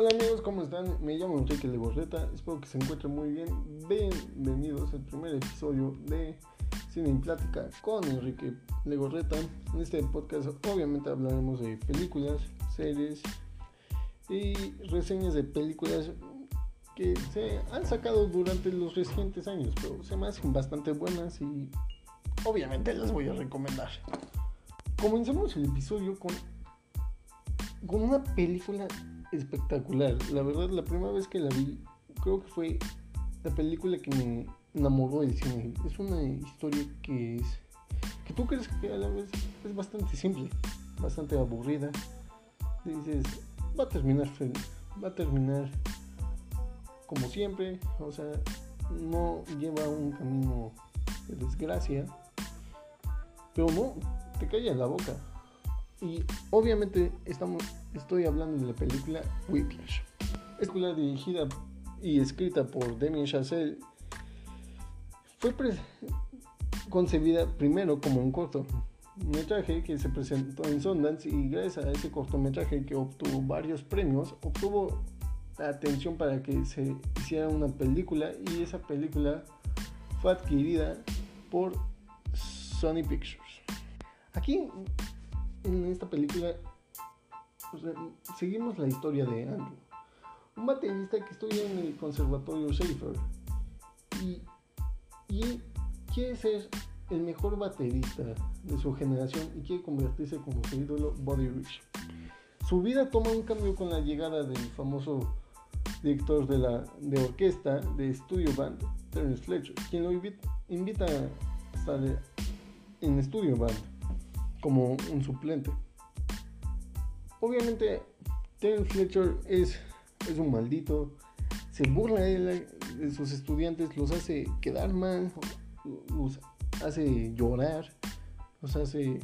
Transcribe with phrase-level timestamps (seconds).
[0.00, 1.04] Hola amigos, ¿cómo están?
[1.04, 3.48] Me llamo Enrique Legorreta, espero que se encuentren muy bien.
[3.88, 6.38] Bienvenidos al primer episodio de
[6.92, 8.54] Cine y Plática con Enrique
[8.84, 9.34] Legorreta.
[9.74, 12.40] En este podcast obviamente hablaremos de películas,
[12.76, 13.20] series
[14.28, 14.54] y
[14.86, 16.12] reseñas de películas
[16.94, 21.68] que se han sacado durante los recientes años, pero se me hacen bastante buenas y
[22.44, 23.90] obviamente las voy a recomendar.
[25.02, 26.32] Comenzamos el episodio con,
[27.84, 28.86] con una película
[29.32, 30.16] espectacular.
[30.32, 31.78] La verdad, la primera vez que la vi,
[32.22, 32.78] creo que fue
[33.44, 35.74] la película que me enamoró del cine.
[35.86, 37.46] Es una historia que es.
[38.26, 39.30] que tú crees que a la vez
[39.64, 40.48] es bastante simple,
[41.00, 41.90] bastante aburrida.
[42.84, 43.24] Dices,
[43.78, 44.28] va a terminar
[45.02, 45.70] va a terminar
[47.06, 48.30] como siempre, o sea,
[48.90, 50.72] no lleva un camino
[51.26, 52.06] de desgracia,
[53.54, 53.94] pero no,
[54.38, 55.14] te calla la boca.
[56.00, 57.62] Y obviamente estamos,
[57.94, 60.00] estoy hablando de la película Whiplash.
[60.60, 61.48] Es película dirigida
[62.02, 63.78] y escrita por Damien Chazelle.
[65.38, 65.54] Fue
[66.88, 72.84] concebida primero como un cortometraje que se presentó en Sundance y gracias a ese cortometraje
[72.84, 75.02] que obtuvo varios premios, obtuvo
[75.58, 79.44] la atención para que se hiciera una película y esa película
[80.22, 80.96] fue adquirida
[81.50, 81.72] por
[82.34, 83.62] Sony Pictures.
[84.34, 84.68] Aquí
[85.64, 86.54] en esta película
[88.38, 89.76] seguimos la historia de Andrew,
[90.56, 93.14] un baterista que estudia en el conservatorio Schaefer
[94.22, 94.42] y,
[96.14, 96.68] quiere ser
[97.10, 98.24] el mejor baterista
[98.64, 101.82] de su generación y quiere convertirse como su ídolo Buddy Rich.
[102.66, 105.34] Su vida toma un cambio con la llegada del famoso
[106.02, 111.78] director de la de orquesta de Studio Band, Terence Fletcher, quien lo invita, invita a
[111.78, 112.00] estar
[113.00, 113.97] en Studio Band
[114.60, 115.70] como un suplente.
[117.40, 118.02] Obviamente,
[118.58, 119.78] Terence Fletcher es,
[120.28, 121.12] es un maldito,
[121.70, 122.66] se burla de,
[123.14, 125.30] sus estudiantes, los hace quedar mal,
[126.08, 126.40] los
[126.84, 127.92] hace llorar,
[128.60, 129.20] los hace.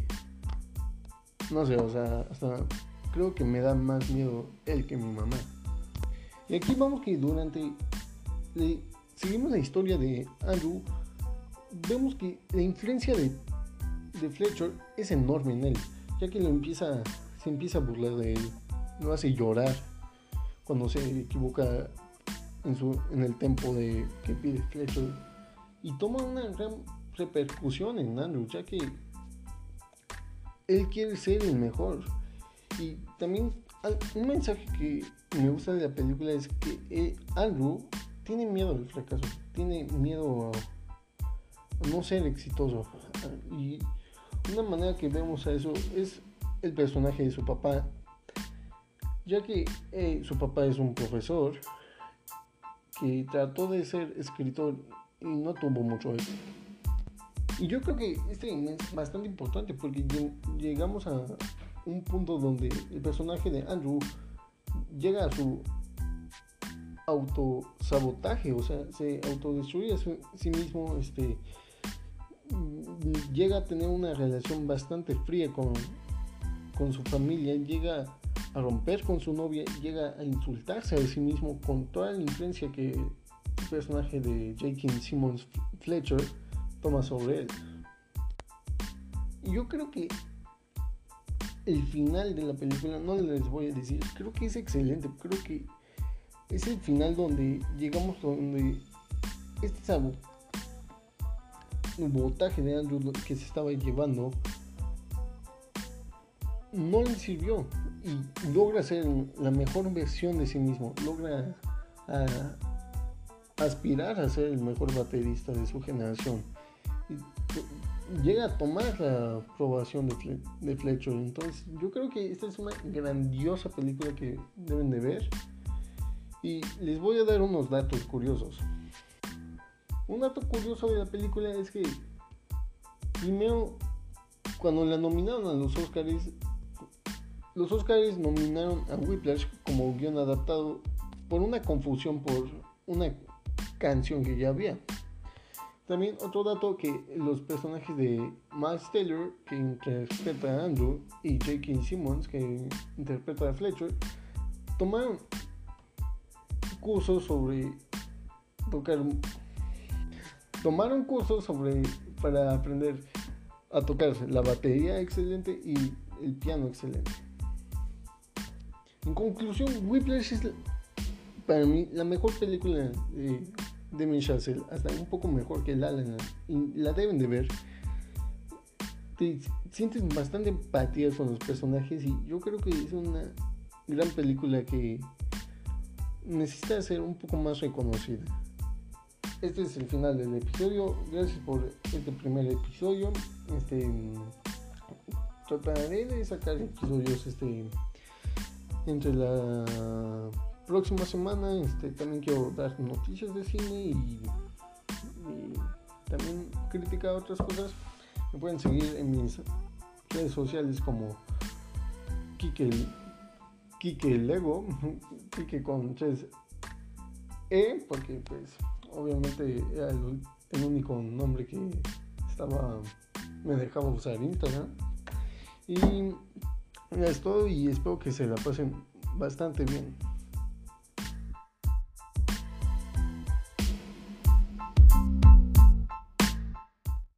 [1.51, 2.65] No sé, o sea, hasta
[3.13, 5.37] creo que me da más miedo él que mi mamá.
[6.49, 7.73] Y aquí vamos que durante.
[9.17, 10.81] seguimos la historia de Andrew.
[11.89, 13.33] Vemos que la influencia de
[14.21, 15.79] de Fletcher es enorme en él,
[16.21, 17.03] ya que lo empieza,
[17.43, 18.51] se empieza a burlar de él,
[19.01, 19.75] lo hace llorar
[20.65, 21.91] cuando se equivoca
[22.65, 25.13] en, su, en el tempo de, que pide Fletcher
[25.83, 26.77] y toma una gran
[27.15, 28.79] repercusión en Andrew, ya que
[30.67, 32.03] él quiere ser el mejor.
[32.79, 33.53] Y también
[34.15, 35.05] un mensaje que
[35.37, 37.85] me gusta de la película es que eh, Andrew
[38.25, 42.87] tiene miedo al fracaso, tiene miedo a no ser exitoso.
[44.53, 46.21] Una manera que vemos a eso es
[46.63, 47.87] el personaje de su papá,
[49.25, 51.55] ya que eh, su papá es un profesor
[53.01, 54.77] que trató de ser escritor
[55.21, 56.39] y no tuvo mucho éxito.
[57.59, 60.05] Y yo creo que este es bastante importante porque
[60.59, 61.25] llegamos a
[61.87, 63.99] un punto donde el personaje de Andrew
[64.99, 65.63] llega a su
[67.07, 71.39] autosabotaje, o sea, se autodestruye a sí mismo, este,
[73.33, 75.73] llega a tener una relación bastante fría con,
[76.77, 78.05] con su familia, llega
[78.55, 82.71] a romper con su novia, llega a insultarse a sí mismo con toda la influencia
[82.71, 85.01] que el personaje de J.K.
[85.01, 85.47] Simmons
[85.81, 86.23] Fletcher
[86.81, 87.47] toma sobre él.
[89.43, 90.09] Yo creo que
[91.67, 95.43] el final de la película, no les voy a decir, creo que es excelente, creo
[95.43, 95.65] que
[96.51, 98.77] es el final donde llegamos donde
[99.63, 99.83] este
[101.99, 104.31] el voltaje de Andrew que se estaba llevando
[106.73, 107.67] no le sirvió
[108.05, 109.07] y logra ser
[109.39, 111.55] la mejor versión de sí mismo, logra
[113.57, 116.43] aspirar a ser el mejor baterista de su generación.
[117.09, 121.13] Y llega a tomar la aprobación de, de Fletcher.
[121.13, 125.29] Entonces yo creo que esta es una grandiosa película que deben de ver.
[126.43, 128.59] Y les voy a dar unos datos curiosos.
[130.07, 131.83] Un dato curioso de la película es que
[133.21, 133.79] primero
[134.59, 136.31] cuando la nominaron a los Oscars,
[137.55, 140.81] los Oscars nominaron a Whiplash como guion adaptado
[141.29, 142.49] por una confusión por
[142.87, 143.15] una
[143.79, 144.79] canción que ya había.
[145.87, 151.83] También otro dato que los personajes de Miles Taylor, que interpreta a Andrew, y J.K.
[151.83, 152.67] Simmons, que
[152.97, 153.95] interpreta a Fletcher,
[154.79, 155.19] tomaron
[156.81, 157.71] cursos sobre
[158.71, 158.99] tocar
[160.65, 161.83] tomaron cursos sobre
[162.23, 162.97] para aprender
[163.71, 165.75] a tocar la batería excelente y
[166.25, 167.13] el piano excelente.
[169.05, 170.41] En conclusión, Whiplash es
[171.47, 173.47] para mí la mejor película de
[173.93, 176.03] Demi Chazelle, hasta un poco mejor que La La
[176.49, 177.49] y la deben de ver.
[179.19, 179.41] Te
[179.71, 183.23] sientes bastante empatía con los personajes y yo creo que es una
[183.87, 184.99] gran película que
[186.25, 188.25] necesita ser un poco más reconocida.
[189.45, 190.97] Este es el final del episodio.
[191.13, 193.13] Gracias por este primer episodio.
[193.55, 193.91] Este
[195.47, 197.69] trataré de sacar episodios este
[198.87, 200.31] entre la
[200.67, 204.23] próxima semana este también quiero dar noticias de cine y,
[206.09, 207.75] también criticar otras cosas
[208.33, 209.43] me pueden seguir en mis
[210.09, 211.19] redes sociales como
[212.39, 212.71] Kike,
[213.79, 214.67] Kike Lego
[215.37, 216.25] Kike con 3
[217.51, 218.57] E porque pues
[218.95, 220.21] obviamente era el,
[220.65, 221.71] único nombre que
[222.29, 222.81] estaba
[223.45, 224.69] me dejaba usar Instagram
[225.67, 226.15] y
[227.03, 228.73] es todo y espero que se la pasen
[229.17, 229.97] bastante bien.